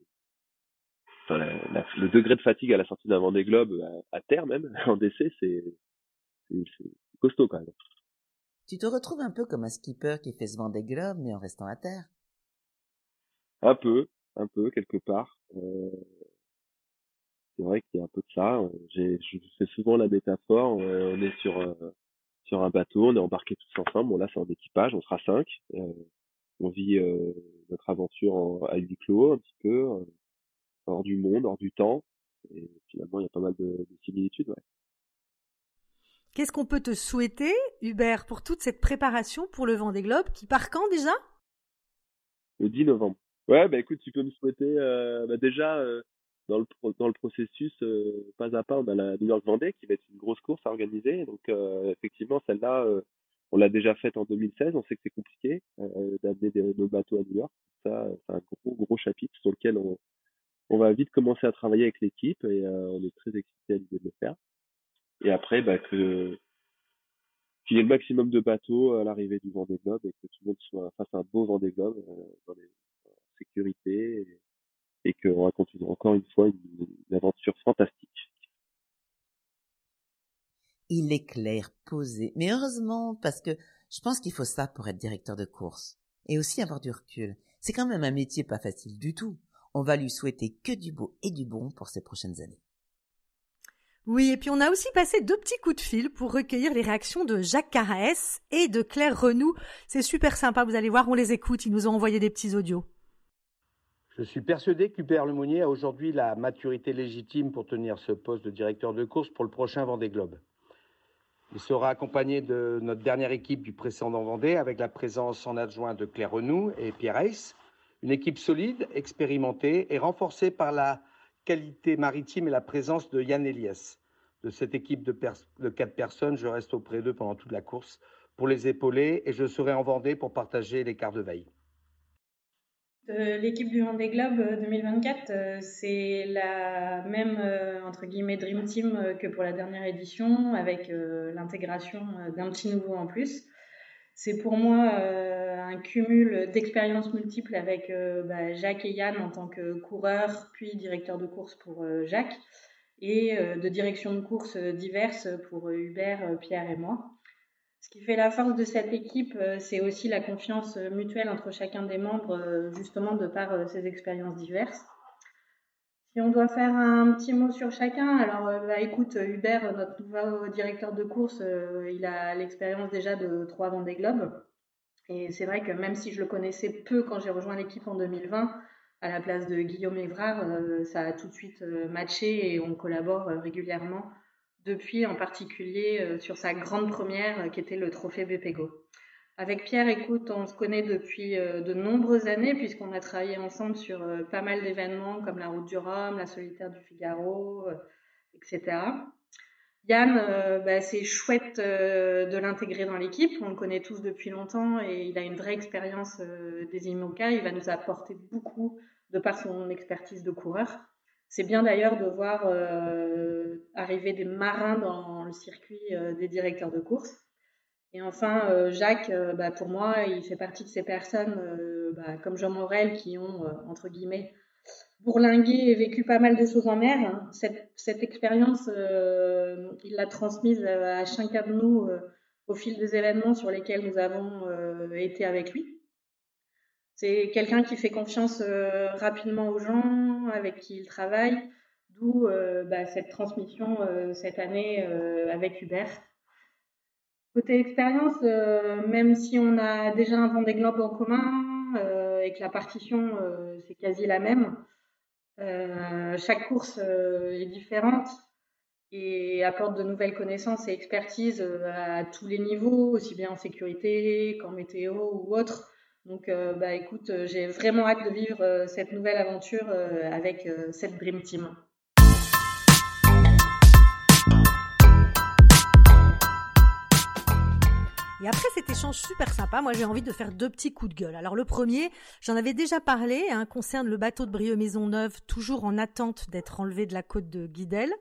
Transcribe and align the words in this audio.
le 1.29 2.09
degré 2.09 2.37
de 2.37 2.42
fatigue 2.42 2.73
à 2.73 2.77
la 2.77 2.85
sortie 2.85 3.09
d'un 3.09 3.18
Vendée 3.18 3.44
Globe, 3.44 3.73
à, 4.12 4.18
à 4.18 4.20
terre 4.20 4.47
même, 4.47 4.75
en 4.87 4.97
décès, 4.97 5.33
c'est 5.40 5.64
costaud 7.20 7.49
quand 7.49 7.59
même. 7.59 7.73
Tu 8.66 8.79
te 8.79 8.87
retrouves 8.87 9.20
un 9.20 9.31
peu 9.31 9.44
comme 9.44 9.64
un 9.64 9.68
skipper 9.68 10.16
qui 10.23 10.33
fait 10.33 10.47
ce 10.47 10.57
Vendée 10.57 10.85
Globe, 10.85 11.18
mais 11.20 11.35
en 11.35 11.38
restant 11.38 11.66
à 11.66 11.77
terre 11.77 12.05
Un 13.62 13.75
peu, 13.75 14.07
un 14.37 14.47
peu, 14.47 14.70
quelque 14.70 14.97
part. 14.99 15.38
Euh, 15.57 15.90
c'est 17.57 17.62
vrai 17.62 17.83
qu'il 17.83 17.99
y 17.99 18.01
a 18.01 18.05
un 18.05 18.09
peu 18.09 18.21
de 18.21 18.33
ça. 18.35 18.61
J'ai, 18.90 19.19
je 19.21 19.38
fais 19.59 19.67
souvent 19.75 19.97
la 19.97 20.09
métaphore. 20.09 20.77
On 20.77 21.23
est 21.23 21.37
sur 21.40 21.61
un, 21.61 21.77
sur 22.45 22.62
un 22.62 22.71
bateau, 22.71 23.07
on 23.07 23.17
est 23.17 23.21
embarqués 23.21 23.57
tous 23.57 23.83
ensemble. 23.83 24.11
Bon 24.11 24.17
là, 24.17 24.27
c'est 24.33 24.40
en 24.40 24.47
équipage, 24.47 24.95
on 24.95 25.01
sera 25.03 25.19
cinq. 25.25 25.47
Euh, 25.75 25.93
on 26.61 26.69
vit 26.69 26.99
euh, 26.99 27.33
notre 27.71 27.88
aventure 27.90 28.35
en, 28.35 28.64
à 28.67 28.77
huis 28.77 28.97
clos 28.97 29.33
un 29.33 29.38
petit 29.38 29.55
peu, 29.61 29.90
euh, 29.90 30.05
hors 30.87 31.03
du 31.03 31.17
monde, 31.17 31.47
hors 31.47 31.59
du 31.59 31.73
temps. 31.73 32.03
Et 32.55 32.71
finalement, 32.88 33.21
il 33.21 33.25
y 33.25 33.27
a 33.27 33.31
pas 33.31 33.40
mal 33.40 33.55
de, 33.59 33.64
de 33.64 33.97
similitudes. 34.05 34.49
Ouais. 34.49 34.62
Qu'est-ce 36.35 36.53
qu'on 36.53 36.67
peut 36.67 36.81
te 36.81 36.95
souhaiter, 36.95 37.53
Hubert, 37.81 38.27
pour 38.27 38.43
toute 38.43 38.61
cette 38.61 38.81
préparation 38.81 39.47
pour 39.53 39.67
le 39.67 39.75
Vendée 39.75 40.03
Globe 40.03 40.29
qui 40.35 40.47
part 40.47 40.69
quand 40.69 40.88
déjà? 40.90 41.12
Le 42.59 42.69
10 42.69 42.85
novembre. 42.85 43.17
Ouais, 43.49 43.69
bah 43.69 43.79
écoute, 43.79 44.01
tu 44.03 44.11
peux 44.11 44.23
me 44.23 44.31
souhaiter 44.31 44.64
euh, 44.64 45.27
bah 45.27 45.37
déjà 45.37 45.77
euh, 45.77 46.03
dans 46.48 46.59
le 46.59 46.66
dans 46.98 47.07
le 47.07 47.12
processus 47.12 47.72
euh, 47.83 48.33
pas 48.37 48.57
à 48.57 48.62
pas, 48.62 48.78
on 48.78 48.88
a 48.88 48.94
la 48.94 49.16
New 49.16 49.28
York 49.28 49.44
Vendée 49.44 49.72
qui 49.74 49.87
va 49.87 49.94
être 49.94 50.04
une 50.11 50.18
grosse 50.18 50.40
course 50.40 50.61
à 50.64 50.70
organiser. 50.70 51.24
Donc 51.24 51.40
euh, 51.48 51.92
effectivement, 51.92 52.42
celle-là, 52.46 52.85
euh, 52.85 53.00
on 53.52 53.57
l'a 53.57 53.68
déjà 53.68 53.94
faite 53.94 54.16
en 54.16 54.24
2016. 54.24 54.74
On 54.74 54.83
sait 54.85 54.96
que 54.96 55.02
c'est 55.04 55.11
compliqué 55.11 55.62
d'amener 55.78 56.52
nos 56.76 56.88
bateaux 56.88 57.18
à 57.18 57.22
New 57.22 57.37
York. 57.37 57.52
Ça, 57.85 58.09
c'est 58.26 58.35
un 58.35 58.40
gros 58.64 58.74
gros 58.74 58.96
chapitre 58.96 59.35
sur 59.40 59.50
lequel 59.50 59.78
on 59.78 59.98
on 60.70 60.78
va 60.78 60.94
vite 60.94 61.11
commencer 61.11 61.46
à 61.46 61.52
travailler 61.52 61.85
avec 61.85 62.00
l'équipe 62.00 62.42
et 62.44 62.66
on 62.66 63.02
est 63.04 63.14
très 63.16 63.37
excité 63.37 63.74
à 63.74 63.76
l'idée 63.76 63.98
de 63.98 64.04
le 64.04 64.12
faire. 64.18 64.35
Et 65.22 65.30
après, 65.30 65.61
bah, 65.61 65.78
que 65.78 66.38
qu'il 67.66 67.76
y 67.76 67.80
ait 67.80 67.83
le 67.83 67.88
maximum 67.88 68.30
de 68.30 68.40
bateaux 68.40 68.94
à 68.94 69.04
l'arrivée 69.04 69.38
du 69.42 69.50
Vendée 69.50 69.78
Globe 69.85 70.00
et 70.04 70.12
que 70.12 70.26
tout 70.26 70.40
le 70.42 70.48
monde 70.48 70.57
soit 70.61 70.90
face 70.96 71.07
à 71.12 71.18
un 71.18 71.24
beau 71.33 71.44
Vendée 71.44 71.70
Globe 71.70 72.02
dans 72.46 72.54
les 72.54 72.68
sécurité 73.38 74.26
et 75.05 75.14
qu'on 75.14 75.45
raconte 75.45 75.69
encore 75.87 76.14
une 76.14 76.25
fois 76.35 76.49
une, 76.49 77.17
aventure 77.17 77.55
fantastique. 77.64 78.31
Il 80.88 81.12
est 81.12 81.25
clair, 81.25 81.71
posé, 81.85 82.33
mais 82.37 82.53
heureusement 82.53 83.14
parce 83.14 83.40
que 83.40 83.57
je 83.90 84.01
pense 84.01 84.21
qu'il 84.21 84.33
faut 84.33 84.45
ça 84.45 84.67
pour 84.67 84.88
être 84.88 84.99
directeur 84.99 85.37
de 85.37 85.45
course 85.45 85.99
et 86.27 86.38
aussi 86.38 86.62
avoir 86.62 86.81
du 86.81 86.90
recul. 86.90 87.37
C'est 87.61 87.73
quand 87.73 87.87
même 87.87 88.05
un 88.05 88.11
métier 88.11 88.45
pas 88.45 88.59
facile 88.59 88.99
du 88.99 89.14
tout. 89.14 89.38
On 89.73 89.83
va 89.83 89.97
lui 89.97 90.11
souhaiter 90.11 90.55
que 90.62 90.73
du 90.73 90.93
beau 90.93 91.17
et 91.23 91.31
du 91.31 91.45
bon 91.45 91.71
pour 91.71 91.88
ses 91.88 92.01
prochaines 92.01 92.40
années. 92.40 92.61
Oui, 94.07 94.31
et 94.31 94.37
puis 94.37 94.51
on 94.51 94.61
a 94.61 94.71
aussi 94.71 94.88
passé 94.93 95.23
deux 95.23 95.37
petits 95.38 95.59
coups 95.62 95.77
de 95.77 95.81
fil 95.81 96.11
pour 96.11 96.33
recueillir 96.33 96.75
les 96.75 96.83
réactions 96.83 97.25
de 97.25 97.40
Jacques 97.40 97.71
Carès 97.71 98.43
et 98.51 98.69
de 98.69 98.83
Claire 98.83 99.19
Renou. 99.19 99.55
C'est 99.88 100.03
super 100.03 100.37
sympa, 100.37 100.64
vous 100.64 100.75
allez 100.75 100.90
voir, 100.90 101.09
on 101.09 101.14
les 101.14 101.33
écoute, 101.33 101.64
ils 101.64 101.73
nous 101.73 101.88
ont 101.88 101.95
envoyé 101.95 102.21
des 102.21 102.29
petits 102.29 102.55
audios. 102.55 102.85
Je 104.16 104.22
suis 104.22 104.42
persuadé 104.42 104.90
qu'Hubert 104.90 105.27
Lemonnier 105.27 105.62
a 105.62 105.68
aujourd'hui 105.68 106.12
la 106.12 106.37
maturité 106.37 106.92
légitime 106.92 107.50
pour 107.50 107.66
tenir 107.66 107.98
ce 107.98 108.12
poste 108.12 108.44
de 108.44 108.50
directeur 108.50 108.94
de 108.94 109.05
course 109.05 109.29
pour 109.29 109.44
le 109.44 109.50
prochain 109.50 109.85
Vendée 109.85 110.09
Globe. 110.09 110.38
Il 111.53 111.59
sera 111.59 111.88
accompagné 111.88 112.40
de 112.40 112.79
notre 112.81 113.03
dernière 113.03 113.33
équipe 113.33 113.64
du 113.64 113.72
précédent 113.72 114.22
Vendée 114.22 114.55
avec 114.55 114.79
la 114.79 114.87
présence 114.87 115.44
en 115.48 115.57
adjoint 115.57 115.94
de 115.94 116.05
Claire 116.05 116.31
Renou 116.31 116.70
et 116.79 116.92
Pierre 116.92 117.16
Hayes. 117.16 117.55
Une 118.05 118.12
équipe 118.12 118.38
solide, 118.38 118.87
expérimentée 118.94 119.92
et 119.92 119.98
renforcée 119.98 120.53
par 120.53 120.70
la 120.70 121.03
qualité 121.44 121.96
maritime 121.96 122.46
et 122.46 122.53
la 122.53 122.61
présence 122.61 123.11
de 123.11 123.20
Yann 123.20 123.44
Elias. 123.44 123.98
De 124.44 124.50
cette 124.50 124.77
équipe 124.77 125.03
de, 125.03 125.18
de 125.59 125.68
quatre 125.70 125.96
personnes, 125.96 126.37
je 126.37 126.46
reste 126.46 126.72
auprès 126.72 127.03
d'eux 127.03 127.14
pendant 127.14 127.35
toute 127.35 127.50
la 127.50 127.62
course 127.62 127.98
pour 128.37 128.46
les 128.46 128.68
épauler 128.68 129.24
et 129.27 129.33
je 129.33 129.46
serai 129.46 129.72
en 129.72 129.83
Vendée 129.83 130.14
pour 130.14 130.33
partager 130.33 130.85
les 130.85 130.94
quarts 130.94 131.11
de 131.11 131.20
veille 131.20 131.48
l'équipe 133.09 133.69
du 133.69 133.83
Vendée 133.83 134.09
Globe 134.09 134.61
2024, 134.61 135.31
euh, 135.31 135.35
euh, 135.35 135.59
c'est 135.61 136.25
la 136.27 137.03
même 137.03 137.38
euh, 137.38 137.83
entre 137.87 138.07
guillemets 138.07 138.37
Dream 138.37 138.64
Team 138.64 139.17
que 139.21 139.27
pour 139.27 139.43
la 139.43 139.53
dernière 139.53 139.85
édition, 139.85 140.55
avec 140.55 140.90
l'intégration 141.35 142.01
d'un 142.37 142.51
petit 142.51 142.69
nouveau 142.69 142.95
en 142.95 143.07
plus. 143.07 143.45
C'est 144.17 144.38
pour 144.38 144.57
moi 144.57 144.93
un 144.95 145.81
cumul 145.81 146.49
d'expériences 146.53 147.12
multiples 147.12 147.57
avec 147.57 147.93
bah, 148.27 148.53
Jacques 148.53 148.85
et 148.85 148.93
Yann 148.93 149.17
en 149.21 149.29
tant 149.29 149.49
que 149.49 149.81
coureur, 149.81 150.51
puis 150.55 150.77
directeur 150.77 151.19
de 151.19 151.27
course 151.27 151.57
pour 151.57 151.85
Jacques, 152.05 152.37
et 153.01 153.37
de 153.37 153.69
direction 153.69 154.14
de 154.14 154.21
course 154.21 154.57
diverses 154.57 155.27
pour 155.51 155.69
Hubert, 155.71 156.38
Pierre 156.40 156.71
et 156.71 156.77
moi. 156.77 157.11
Qui 157.94 158.02
fait 158.02 158.16
la 158.16 158.33
force 158.33 158.57
de 158.57 158.64
cette 158.64 158.92
équipe, 158.92 159.37
euh, 159.40 159.61
c'est 159.61 159.80
aussi 159.80 160.09
la 160.09 160.20
confiance 160.20 160.76
euh, 160.76 160.90
mutuelle 160.90 161.28
entre 161.28 161.52
chacun 161.52 161.85
des 161.85 161.96
membres, 161.96 162.37
euh, 162.37 162.72
justement 162.72 163.14
de 163.14 163.28
par 163.28 163.68
ses 163.70 163.87
expériences 163.87 164.35
diverses. 164.35 164.85
Si 166.12 166.20
on 166.20 166.30
doit 166.30 166.48
faire 166.48 166.74
un 166.74 167.12
petit 167.12 167.33
mot 167.33 167.52
sur 167.52 167.70
chacun, 167.70 168.16
alors 168.16 168.66
bah, 168.66 168.80
écoute, 168.80 169.14
Hubert, 169.14 169.72
notre 169.76 170.02
nouveau 170.02 170.48
directeur 170.48 170.92
de 170.92 171.04
course, 171.04 171.40
il 171.92 172.04
a 172.04 172.35
l'expérience 172.35 172.90
déjà 172.90 173.14
de 173.14 173.44
trois 173.44 173.68
Vendée 173.68 173.94
Globe. 173.94 174.42
Et 175.09 175.30
c'est 175.30 175.46
vrai 175.46 175.61
que 175.61 175.70
même 175.70 175.94
si 175.94 176.11
je 176.11 176.20
le 176.20 176.26
connaissais 176.26 176.70
peu 176.70 177.04
quand 177.04 177.20
j'ai 177.20 177.30
rejoint 177.30 177.57
l'équipe 177.57 177.87
en 177.87 177.94
2020, 177.94 178.52
à 179.02 179.09
la 179.09 179.20
place 179.20 179.46
de 179.46 179.57
Guillaume 179.62 179.98
Évrard, 179.98 180.44
ça 180.85 181.00
a 181.00 181.12
tout 181.12 181.28
de 181.28 181.33
suite 181.33 181.62
matché 181.90 182.54
et 182.54 182.61
on 182.61 182.74
collabore 182.74 183.26
régulièrement 183.26 184.04
depuis 184.64 185.05
en 185.07 185.14
particulier 185.14 185.98
euh, 186.00 186.18
sur 186.18 186.37
sa 186.37 186.55
grande 186.55 186.90
première 186.90 187.40
euh, 187.40 187.48
qui 187.48 187.61
était 187.61 187.77
le 187.77 187.90
trophée 187.90 188.24
BPGO. 188.24 188.70
Avec 189.37 189.64
Pierre, 189.64 189.88
écoute, 189.88 190.31
on 190.31 190.46
se 190.46 190.55
connaît 190.55 190.83
depuis 190.83 191.37
euh, 191.37 191.61
de 191.61 191.74
nombreuses 191.74 192.29
années 192.29 192.55
puisqu'on 192.55 192.92
a 192.92 193.00
travaillé 193.00 193.37
ensemble 193.37 193.77
sur 193.77 194.00
pas 194.31 194.42
mal 194.42 194.62
d'événements 194.62 195.20
comme 195.22 195.38
la 195.38 195.48
Route 195.48 195.66
du 195.66 195.77
Rhum, 195.77 196.18
la 196.18 196.27
Solitaire 196.27 196.70
du 196.70 196.81
Figaro, 196.81 197.68
etc. 198.35 198.79
Yann, 199.87 200.62
bah, 200.64 200.81
c'est 200.81 201.05
chouette 201.05 201.59
de 201.59 202.38
l'intégrer 202.38 202.87
dans 202.87 202.96
l'équipe. 202.96 203.33
On 203.42 203.50
le 203.50 203.55
connaît 203.55 203.83
tous 203.83 204.00
depuis 204.00 204.31
longtemps 204.31 204.81
et 204.81 205.03
il 205.03 205.18
a 205.18 205.22
une 205.22 205.35
vraie 205.35 205.53
expérience 205.53 206.22
des 206.72 206.88
IMOCA. 206.88 207.33
Il 207.33 207.42
va 207.42 207.53
nous 207.53 207.68
apporter 207.68 208.16
beaucoup 208.33 208.79
de 209.11 209.18
par 209.18 209.37
son 209.37 209.68
expertise 209.68 210.22
de 210.22 210.31
coureur. 210.31 210.81
C'est 211.28 211.44
bien 211.44 211.62
d'ailleurs 211.62 211.98
de 211.98 212.04
voir 212.04 212.46
euh, 212.46 213.56
arriver 213.74 214.12
des 214.12 214.24
marins 214.24 214.78
dans 214.78 215.24
le 215.24 215.32
circuit 215.32 215.80
euh, 215.92 216.14
des 216.14 216.28
directeurs 216.28 216.70
de 216.70 216.80
course. 216.80 217.12
Et 217.92 218.02
enfin, 218.02 218.50
euh, 218.50 218.70
Jacques, 218.70 219.10
bah, 219.37 219.50
pour 219.50 219.68
moi, 219.68 220.04
il 220.06 220.22
fait 220.24 220.37
partie 220.37 220.64
de 220.64 220.68
ces 220.68 220.82
personnes 220.82 221.92
bah, 221.96 222.16
comme 222.22 222.37
Jean 222.37 222.50
Morel 222.50 222.94
qui 222.94 223.18
ont, 223.18 223.44
entre 223.68 223.88
guillemets, 223.88 224.32
bourlingué 225.00 225.52
et 225.52 225.74
vécu 225.74 226.04
pas 226.04 226.18
mal 226.18 226.37
de 226.37 226.46
choses 226.46 226.66
en 226.66 226.76
mer. 226.76 227.28
Cette 227.32 228.02
expérience, 228.02 228.68
il 229.84 229.94
l'a 229.94 230.06
transmise 230.06 230.64
à 230.64 231.04
chacun 231.04 231.46
de 231.46 231.52
nous 231.52 231.88
au 232.48 232.54
fil 232.54 232.76
des 232.78 232.96
événements 232.96 233.34
sur 233.34 233.50
lesquels 233.50 233.88
nous 233.88 233.98
avons 233.98 234.42
été 234.92 235.24
avec 235.24 235.52
lui. 235.52 235.80
C'est 236.96 237.30
quelqu'un 237.33 237.64
qui 237.64 237.76
fait 237.76 237.90
confiance 237.90 238.40
euh, 238.40 238.88
rapidement 238.94 239.48
aux 239.48 239.59
gens 239.59 240.28
avec 240.33 240.57
qui 240.61 240.76
il 240.76 240.87
travaille, 240.87 241.37
d'où 241.90 242.28
euh, 242.28 242.62
bah, 242.64 242.87
cette 242.87 243.09
transmission 243.09 243.78
euh, 243.80 244.14
cette 244.14 244.38
année 244.38 244.85
avec 245.30 245.61
Hubert. 245.61 245.90
Côté 247.35 247.59
expérience, 247.59 248.22
même 248.87 249.16
si 249.16 249.40
on 249.40 249.59
a 249.59 249.92
déjà 249.92 250.18
un 250.18 250.28
Vendée 250.28 250.54
Globe 250.54 250.80
en 250.80 250.90
commun 250.90 252.22
et 252.22 252.33
que 252.33 252.40
la 252.40 252.48
partition 252.48 253.18
c'est 253.66 253.74
quasi 253.74 254.07
la 254.07 254.20
même, 254.20 254.57
chaque 256.16 256.46
course 256.46 256.78
est 256.78 257.46
différente 257.46 258.07
et 258.92 259.42
apporte 259.42 259.76
de 259.76 259.83
nouvelles 259.83 260.14
connaissances 260.14 260.68
et 260.68 260.72
expertises 260.72 261.44
à 261.66 262.04
tous 262.04 262.28
les 262.28 262.38
niveaux, 262.38 262.92
aussi 262.92 263.16
bien 263.16 263.30
en 263.30 263.37
sécurité 263.37 264.38
qu'en 264.40 264.50
météo 264.50 264.94
ou 264.94 265.35
autre. 265.37 265.73
Donc, 266.07 266.29
euh, 266.29 266.53
bah, 266.53 266.75
écoute, 266.75 267.09
euh, 267.09 267.27
j'ai 267.27 267.47
vraiment 267.47 267.87
hâte 267.87 268.05
de 268.05 268.11
vivre 268.12 268.43
euh, 268.43 268.67
cette 268.67 268.93
nouvelle 268.93 269.17
aventure 269.17 269.71
avec 269.71 270.47
cette 270.71 270.99
Dream 270.99 271.23
Team. 271.23 271.49
Et 278.23 278.27
après 278.27 278.49
cet 278.55 278.71
échange 278.71 278.97
super 278.97 279.31
sympa, 279.35 279.61
moi 279.61 279.75
j'ai 279.75 279.85
envie 279.85 280.01
de 280.01 280.11
faire 280.11 280.33
deux 280.33 280.49
petits 280.49 280.73
coups 280.73 280.95
de 280.95 281.05
gueule. 281.05 281.14
Alors 281.14 281.37
le 281.37 281.45
premier, 281.45 281.90
j'en 282.23 282.37
avais 282.37 282.55
déjà 282.55 282.81
parlé, 282.81 283.23
hein, 283.31 283.45
concerne 283.45 283.87
le 283.87 283.99
bateau 283.99 284.25
de 284.25 284.31
Brieux 284.31 284.57
Maisonneuve, 284.57 285.21
toujours 285.27 285.64
en 285.64 285.77
attente 285.77 286.31
d'être 286.31 286.61
enlevé 286.61 286.87
de 286.87 286.95
la 286.95 287.03
côte 287.03 287.29
de 287.29 287.47
Guidel 287.47 287.93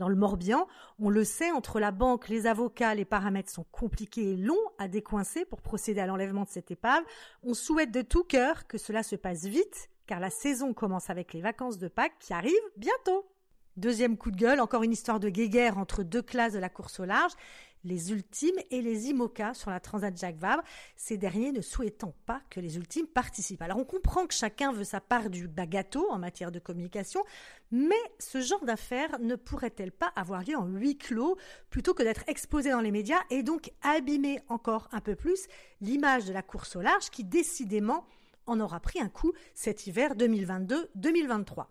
dans 0.00 0.08
le 0.08 0.16
Morbihan. 0.16 0.66
On 0.98 1.10
le 1.10 1.22
sait, 1.22 1.52
entre 1.52 1.78
la 1.78 1.92
banque, 1.92 2.28
les 2.28 2.46
avocats, 2.46 2.94
les 2.94 3.04
paramètres 3.04 3.52
sont 3.52 3.66
compliqués 3.70 4.32
et 4.32 4.36
longs 4.36 4.56
à 4.78 4.88
décoincer 4.88 5.44
pour 5.44 5.60
procéder 5.60 6.00
à 6.00 6.06
l'enlèvement 6.06 6.42
de 6.44 6.48
cette 6.48 6.72
épave. 6.72 7.04
On 7.44 7.54
souhaite 7.54 7.92
de 7.92 8.02
tout 8.02 8.24
cœur 8.24 8.66
que 8.66 8.78
cela 8.78 9.04
se 9.04 9.14
passe 9.14 9.44
vite, 9.44 9.90
car 10.06 10.18
la 10.18 10.30
saison 10.30 10.74
commence 10.74 11.10
avec 11.10 11.34
les 11.34 11.42
vacances 11.42 11.78
de 11.78 11.86
Pâques 11.86 12.18
qui 12.18 12.32
arrivent 12.32 12.56
bientôt. 12.76 13.30
Deuxième 13.76 14.16
coup 14.16 14.30
de 14.30 14.36
gueule, 14.36 14.60
encore 14.60 14.82
une 14.82 14.92
histoire 14.92 15.20
de 15.20 15.28
guéguerre 15.28 15.78
entre 15.78 16.02
deux 16.02 16.22
classes 16.22 16.54
de 16.54 16.58
la 16.58 16.68
course 16.68 16.98
au 16.98 17.04
large 17.04 17.32
les 17.84 18.12
ultimes 18.12 18.58
et 18.70 18.82
les 18.82 19.08
IMOCA 19.10 19.54
sur 19.54 19.70
la 19.70 19.80
Transat 19.80 20.16
Jacques 20.16 20.38
Vabre, 20.38 20.62
ces 20.96 21.16
derniers 21.16 21.52
ne 21.52 21.60
souhaitant 21.60 22.14
pas 22.26 22.40
que 22.50 22.60
les 22.60 22.76
ultimes 22.76 23.06
participent. 23.06 23.62
Alors 23.62 23.78
on 23.78 23.84
comprend 23.84 24.26
que 24.26 24.34
chacun 24.34 24.72
veut 24.72 24.84
sa 24.84 25.00
part 25.00 25.30
du 25.30 25.48
gâteau 25.48 26.10
en 26.10 26.18
matière 26.18 26.52
de 26.52 26.58
communication, 26.58 27.22
mais 27.70 28.00
ce 28.18 28.40
genre 28.40 28.64
d'affaires 28.64 29.18
ne 29.20 29.36
pourrait-elle 29.36 29.92
pas 29.92 30.12
avoir 30.16 30.42
lieu 30.44 30.56
en 30.56 30.66
huis 30.66 30.98
clos 30.98 31.36
plutôt 31.70 31.94
que 31.94 32.02
d'être 32.02 32.24
exposé 32.26 32.70
dans 32.70 32.80
les 32.80 32.90
médias 32.90 33.20
et 33.30 33.42
donc 33.42 33.72
abîmer 33.82 34.40
encore 34.48 34.88
un 34.92 35.00
peu 35.00 35.14
plus 35.14 35.46
l'image 35.80 36.24
de 36.24 36.32
la 36.32 36.42
course 36.42 36.76
au 36.76 36.80
large 36.80 37.10
qui 37.10 37.24
décidément 37.24 38.04
en 38.46 38.60
aura 38.60 38.80
pris 38.80 39.00
un 39.00 39.08
coup 39.08 39.32
cet 39.54 39.86
hiver 39.86 40.14
2022-2023. 40.14 41.66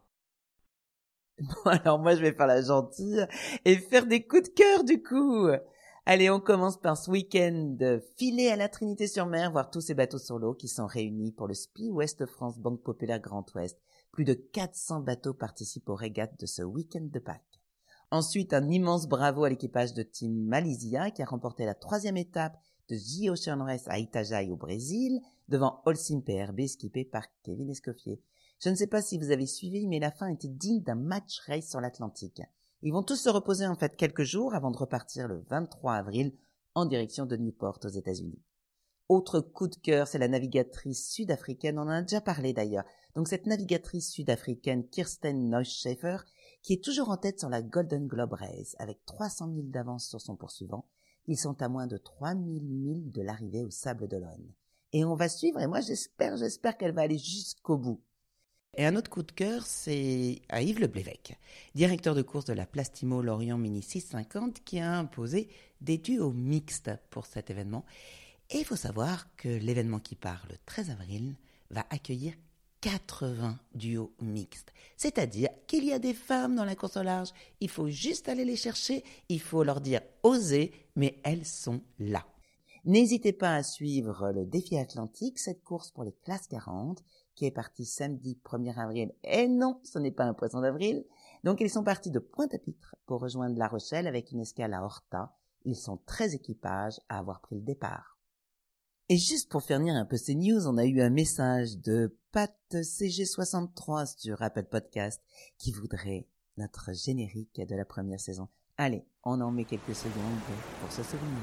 Bon, 1.41 1.71
alors 1.71 1.99
moi 1.99 2.15
je 2.15 2.21
vais 2.21 2.33
faire 2.33 2.47
la 2.47 2.61
gentille 2.61 3.25
et 3.63 3.77
faire 3.77 4.05
des 4.05 4.25
coups 4.25 4.43
de 4.43 4.49
cœur 4.49 4.83
du 4.83 5.01
coup. 5.01 5.47
Allez, 6.11 6.31
on 6.31 6.39
commence 6.39 6.77
par 6.77 6.97
ce 6.97 7.11
week-end 7.11 7.77
filer 8.17 8.47
à 8.47 8.55
la 8.55 8.67
Trinité-sur-Mer, 8.67 9.51
voir 9.51 9.69
tous 9.69 9.81
ces 9.81 9.93
bateaux 9.93 10.17
sur 10.17 10.39
l'eau 10.39 10.55
qui 10.55 10.67
sont 10.67 10.87
réunis 10.87 11.31
pour 11.31 11.47
le 11.47 11.53
SPI 11.53 11.91
Ouest 11.91 12.25
France 12.25 12.57
Banque 12.57 12.81
Populaire 12.81 13.19
Grand 13.19 13.45
Ouest. 13.53 13.77
Plus 14.11 14.25
de 14.25 14.33
400 14.33 15.01
bateaux 15.01 15.35
participent 15.35 15.87
aux 15.87 15.93
régates 15.93 16.39
de 16.39 16.47
ce 16.47 16.63
week-end 16.63 17.07
de 17.13 17.19
Pâques. 17.19 17.61
Ensuite, 18.09 18.55
un 18.55 18.71
immense 18.71 19.07
bravo 19.07 19.43
à 19.43 19.49
l'équipage 19.49 19.93
de 19.93 20.01
Team 20.01 20.33
Malaysia 20.33 21.11
qui 21.11 21.21
a 21.21 21.25
remporté 21.25 21.63
la 21.63 21.75
troisième 21.75 22.17
étape 22.17 22.57
de 22.87 22.95
J-Ocean 22.95 23.63
Race 23.63 23.87
à 23.87 23.99
Itajaí 23.99 24.49
au 24.49 24.57
Brésil 24.57 25.19
devant 25.47 25.83
Holcim 25.85 26.21
PRB 26.21 26.65
skippé 26.65 27.05
par 27.05 27.27
Kevin 27.43 27.69
Escoffier. 27.69 28.19
Je 28.63 28.69
ne 28.69 28.75
sais 28.75 28.87
pas 28.87 29.03
si 29.03 29.19
vous 29.19 29.29
avez 29.29 29.45
suivi, 29.45 29.85
mais 29.85 29.99
la 29.99 30.09
fin 30.09 30.25
était 30.29 30.47
digne 30.47 30.81
d'un 30.81 30.95
match 30.95 31.39
race 31.45 31.69
sur 31.69 31.79
l'Atlantique. 31.79 32.41
Ils 32.81 32.93
vont 32.93 33.03
tous 33.03 33.17
se 33.17 33.29
reposer 33.29 33.67
en 33.67 33.75
fait 33.75 33.97
quelques 33.97 34.23
jours 34.23 34.53
avant 34.53 34.71
de 34.71 34.77
repartir 34.77 35.27
le 35.27 35.43
23 35.49 35.95
avril 35.95 36.33
en 36.75 36.85
direction 36.85 37.25
de 37.25 37.35
Newport 37.35 37.79
aux 37.83 37.89
États-Unis. 37.89 38.41
Autre 39.09 39.41
coup 39.41 39.67
de 39.67 39.75
cœur, 39.75 40.07
c'est 40.07 40.17
la 40.17 40.29
navigatrice 40.29 41.09
sud-africaine, 41.09 41.77
on 41.77 41.83
en 41.83 41.89
a 41.89 42.01
déjà 42.03 42.21
parlé 42.21 42.53
d'ailleurs. 42.53 42.85
Donc 43.15 43.27
cette 43.27 43.47
navigatrice 43.47 44.11
sud-africaine 44.11 44.87
Kirsten 44.87 45.49
Neuschafer, 45.49 46.19
qui 46.61 46.73
est 46.73 46.83
toujours 46.83 47.09
en 47.09 47.17
tête 47.17 47.39
sur 47.39 47.49
la 47.49 47.61
Golden 47.61 48.07
Globe 48.07 48.33
Race 48.33 48.75
avec 48.79 49.03
300 49.05 49.51
000 49.53 49.67
d'avance 49.67 50.07
sur 50.07 50.21
son 50.21 50.37
poursuivant. 50.37 50.85
Ils 51.27 51.37
sont 51.37 51.61
à 51.61 51.67
moins 51.67 51.87
de 51.87 51.97
3000 51.97 52.63
milles 52.63 53.11
de 53.11 53.21
l'arrivée 53.21 53.65
au 53.65 53.71
Sable 53.71 54.07
d'Olonne. 54.07 54.53
Et 54.93 55.03
on 55.03 55.15
va 55.15 55.27
suivre, 55.27 55.59
et 55.59 55.67
moi 55.67 55.81
j'espère, 55.81 56.37
j'espère 56.37 56.77
qu'elle 56.77 56.95
va 56.95 57.01
aller 57.01 57.17
jusqu'au 57.17 57.77
bout. 57.77 58.01
Et 58.77 58.85
un 58.85 58.95
autre 58.95 59.09
coup 59.09 59.23
de 59.23 59.31
cœur, 59.31 59.65
c'est 59.65 60.41
à 60.47 60.61
Yves 60.61 60.79
Leblévec, 60.79 61.37
directeur 61.73 62.13
de 62.13 62.21
course 62.21 62.45
de 62.45 62.53
la 62.53 62.65
Plastimo 62.65 63.21
Lorient 63.21 63.57
Mini 63.57 63.81
650, 63.81 64.63
qui 64.63 64.79
a 64.79 64.97
imposé 64.97 65.49
des 65.81 65.97
duos 65.97 66.31
mixtes 66.31 66.91
pour 67.09 67.25
cet 67.25 67.49
événement. 67.49 67.83
Et 68.51 68.59
il 68.59 68.65
faut 68.65 68.75
savoir 68.75 69.35
que 69.35 69.49
l'événement 69.49 69.99
qui 69.99 70.15
part 70.15 70.45
le 70.49 70.55
13 70.65 70.91
avril 70.91 71.35
va 71.71 71.85
accueillir 71.89 72.33
80 72.81 73.59
duos 73.73 74.13
mixtes. 74.21 74.71
C'est-à-dire 74.95 75.49
qu'il 75.67 75.83
y 75.83 75.91
a 75.91 75.99
des 75.99 76.13
femmes 76.13 76.55
dans 76.55 76.63
la 76.63 76.75
course 76.75 76.97
au 76.97 77.03
large, 77.03 77.29
il 77.59 77.69
faut 77.69 77.89
juste 77.89 78.29
aller 78.29 78.45
les 78.45 78.55
chercher, 78.55 79.03
il 79.29 79.41
faut 79.41 79.63
leur 79.63 79.81
dire 79.81 80.01
oser, 80.23 80.71
mais 80.95 81.19
elles 81.23 81.45
sont 81.45 81.81
là. 81.97 82.25
N'hésitez 82.85 83.33
pas 83.33 83.55
à 83.55 83.63
suivre 83.63 84.31
le 84.31 84.45
défi 84.45 84.77
atlantique, 84.77 85.37
cette 85.37 85.63
course 85.63 85.91
pour 85.91 86.03
les 86.03 86.13
classes 86.23 86.47
40, 86.47 87.03
qui 87.39 87.45
est 87.45 87.51
parti 87.51 87.85
samedi 87.85 88.37
1er 88.43 88.77
avril. 88.77 89.13
Et 89.23 89.47
non, 89.47 89.79
ce 89.85 89.97
n'est 89.97 90.11
pas 90.11 90.25
un 90.25 90.33
poisson 90.33 90.59
d'avril. 90.59 91.05
Donc 91.45 91.61
ils 91.61 91.69
sont 91.69 91.85
partis 91.85 92.11
de 92.11 92.19
Pointe-à-Pitre 92.19 92.97
pour 93.05 93.21
rejoindre 93.21 93.57
La 93.57 93.69
Rochelle 93.69 94.07
avec 94.07 94.33
une 94.33 94.41
escale 94.41 94.73
à 94.73 94.83
Horta. 94.83 95.33
Ils 95.63 95.77
sont 95.77 96.01
13 96.05 96.35
équipages 96.35 96.99
à 97.07 97.17
avoir 97.17 97.39
pris 97.39 97.55
le 97.55 97.61
départ. 97.61 98.17
Et 99.07 99.15
juste 99.15 99.49
pour 99.49 99.63
finir 99.63 99.95
un 99.95 100.03
peu 100.03 100.17
ces 100.17 100.35
news, 100.35 100.67
on 100.67 100.77
a 100.77 100.83
eu 100.83 100.99
un 100.99 101.09
message 101.09 101.77
de 101.77 102.13
Pat 102.33 102.53
CG63 102.73 104.19
sur 104.19 104.41
Apple 104.41 104.65
Podcast 104.65 105.21
qui 105.57 105.71
voudrait 105.71 106.27
notre 106.57 106.91
générique 106.93 107.61
de 107.65 107.75
la 107.75 107.85
première 107.85 108.19
saison. 108.19 108.49
Allez, 108.75 109.05
on 109.23 109.39
en 109.39 109.51
met 109.51 109.63
quelques 109.63 109.95
secondes 109.95 110.39
pour 110.81 110.91
se 110.91 111.03
souvenir. 111.03 111.39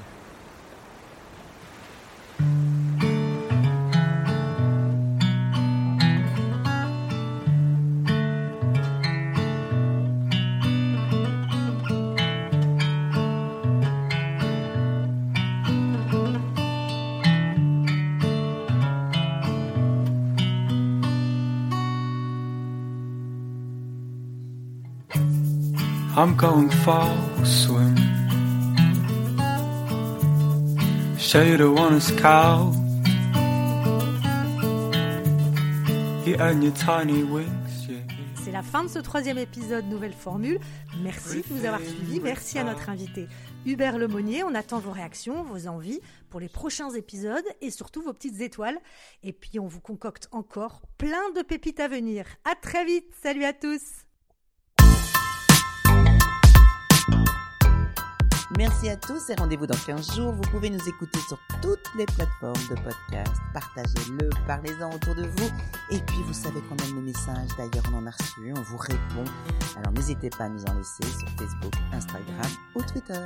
I'm 26.19 26.35
going 26.35 26.71
for 26.71 27.13
a 27.39 27.45
swim. 27.45 27.95
Show 31.19 31.43
you 31.43 31.57
the 31.57 31.69
one 31.69 32.01
scout. 32.01 32.73
You 36.25 36.37
earn 36.39 36.63
your 36.63 36.73
tiny 36.73 37.21
wings. 37.21 37.51
C'est 38.43 38.51
la 38.51 38.63
fin 38.63 38.83
de 38.85 38.89
ce 38.89 38.97
troisième 38.97 39.37
épisode 39.37 39.85
Nouvelle 39.85 40.13
Formule. 40.13 40.59
Merci 41.03 41.43
de 41.43 41.53
nous 41.53 41.65
avoir 41.65 41.81
suivis. 41.81 42.19
Merci 42.19 42.57
à 42.57 42.63
notre 42.63 42.89
invité 42.89 43.27
Hubert 43.67 43.99
Lemonnier. 43.99 44.41
On 44.41 44.55
attend 44.55 44.79
vos 44.79 44.91
réactions, 44.91 45.43
vos 45.43 45.67
envies 45.67 45.99
pour 46.31 46.39
les 46.39 46.49
prochains 46.49 46.89
épisodes 46.89 47.45
et 47.61 47.69
surtout 47.69 48.01
vos 48.01 48.13
petites 48.13 48.41
étoiles. 48.41 48.79
Et 49.21 49.33
puis 49.33 49.59
on 49.59 49.67
vous 49.67 49.81
concocte 49.81 50.29
encore 50.31 50.81
plein 50.97 51.29
de 51.35 51.43
pépites 51.43 51.79
à 51.79 51.87
venir. 51.87 52.25
À 52.43 52.55
très 52.55 52.85
vite. 52.85 53.13
Salut 53.21 53.43
à 53.43 53.53
tous. 53.53 54.06
Merci 58.55 58.87
à 58.87 58.95
tous 58.95 59.29
et 59.29 59.35
rendez-vous 59.35 59.67
dans 59.67 59.75
15 59.75 60.15
jours. 60.15 60.31
Vous 60.31 60.41
pouvez 60.49 60.69
nous 60.69 60.87
écouter 60.87 61.19
sur 61.27 61.37
toutes 61.61 61.93
les 61.97 62.05
plateformes 62.05 62.67
de 62.69 62.75
podcast. 62.75 63.33
Partagez-le, 63.53 64.29
parlez-en 64.47 64.89
autour 64.93 65.15
de 65.15 65.23
vous. 65.23 65.49
Et 65.91 65.99
puis, 65.99 66.23
vous 66.25 66.33
savez 66.33 66.61
qu'on 66.61 66.77
aime 66.77 66.95
les 66.95 67.11
messages. 67.11 67.49
D'ailleurs, 67.57 67.83
on 67.91 67.97
en 67.97 68.07
a 68.07 68.11
reçu, 68.11 68.53
on 68.55 68.61
vous 68.61 68.77
répond. 68.77 69.25
Alors, 69.77 69.91
n'hésitez 69.91 70.29
pas 70.29 70.45
à 70.45 70.49
nous 70.49 70.63
en 70.63 70.75
laisser 70.75 71.03
sur 71.03 71.27
Facebook, 71.37 71.73
Instagram 71.91 72.51
ou 72.73 72.81
Twitter. 72.83 73.19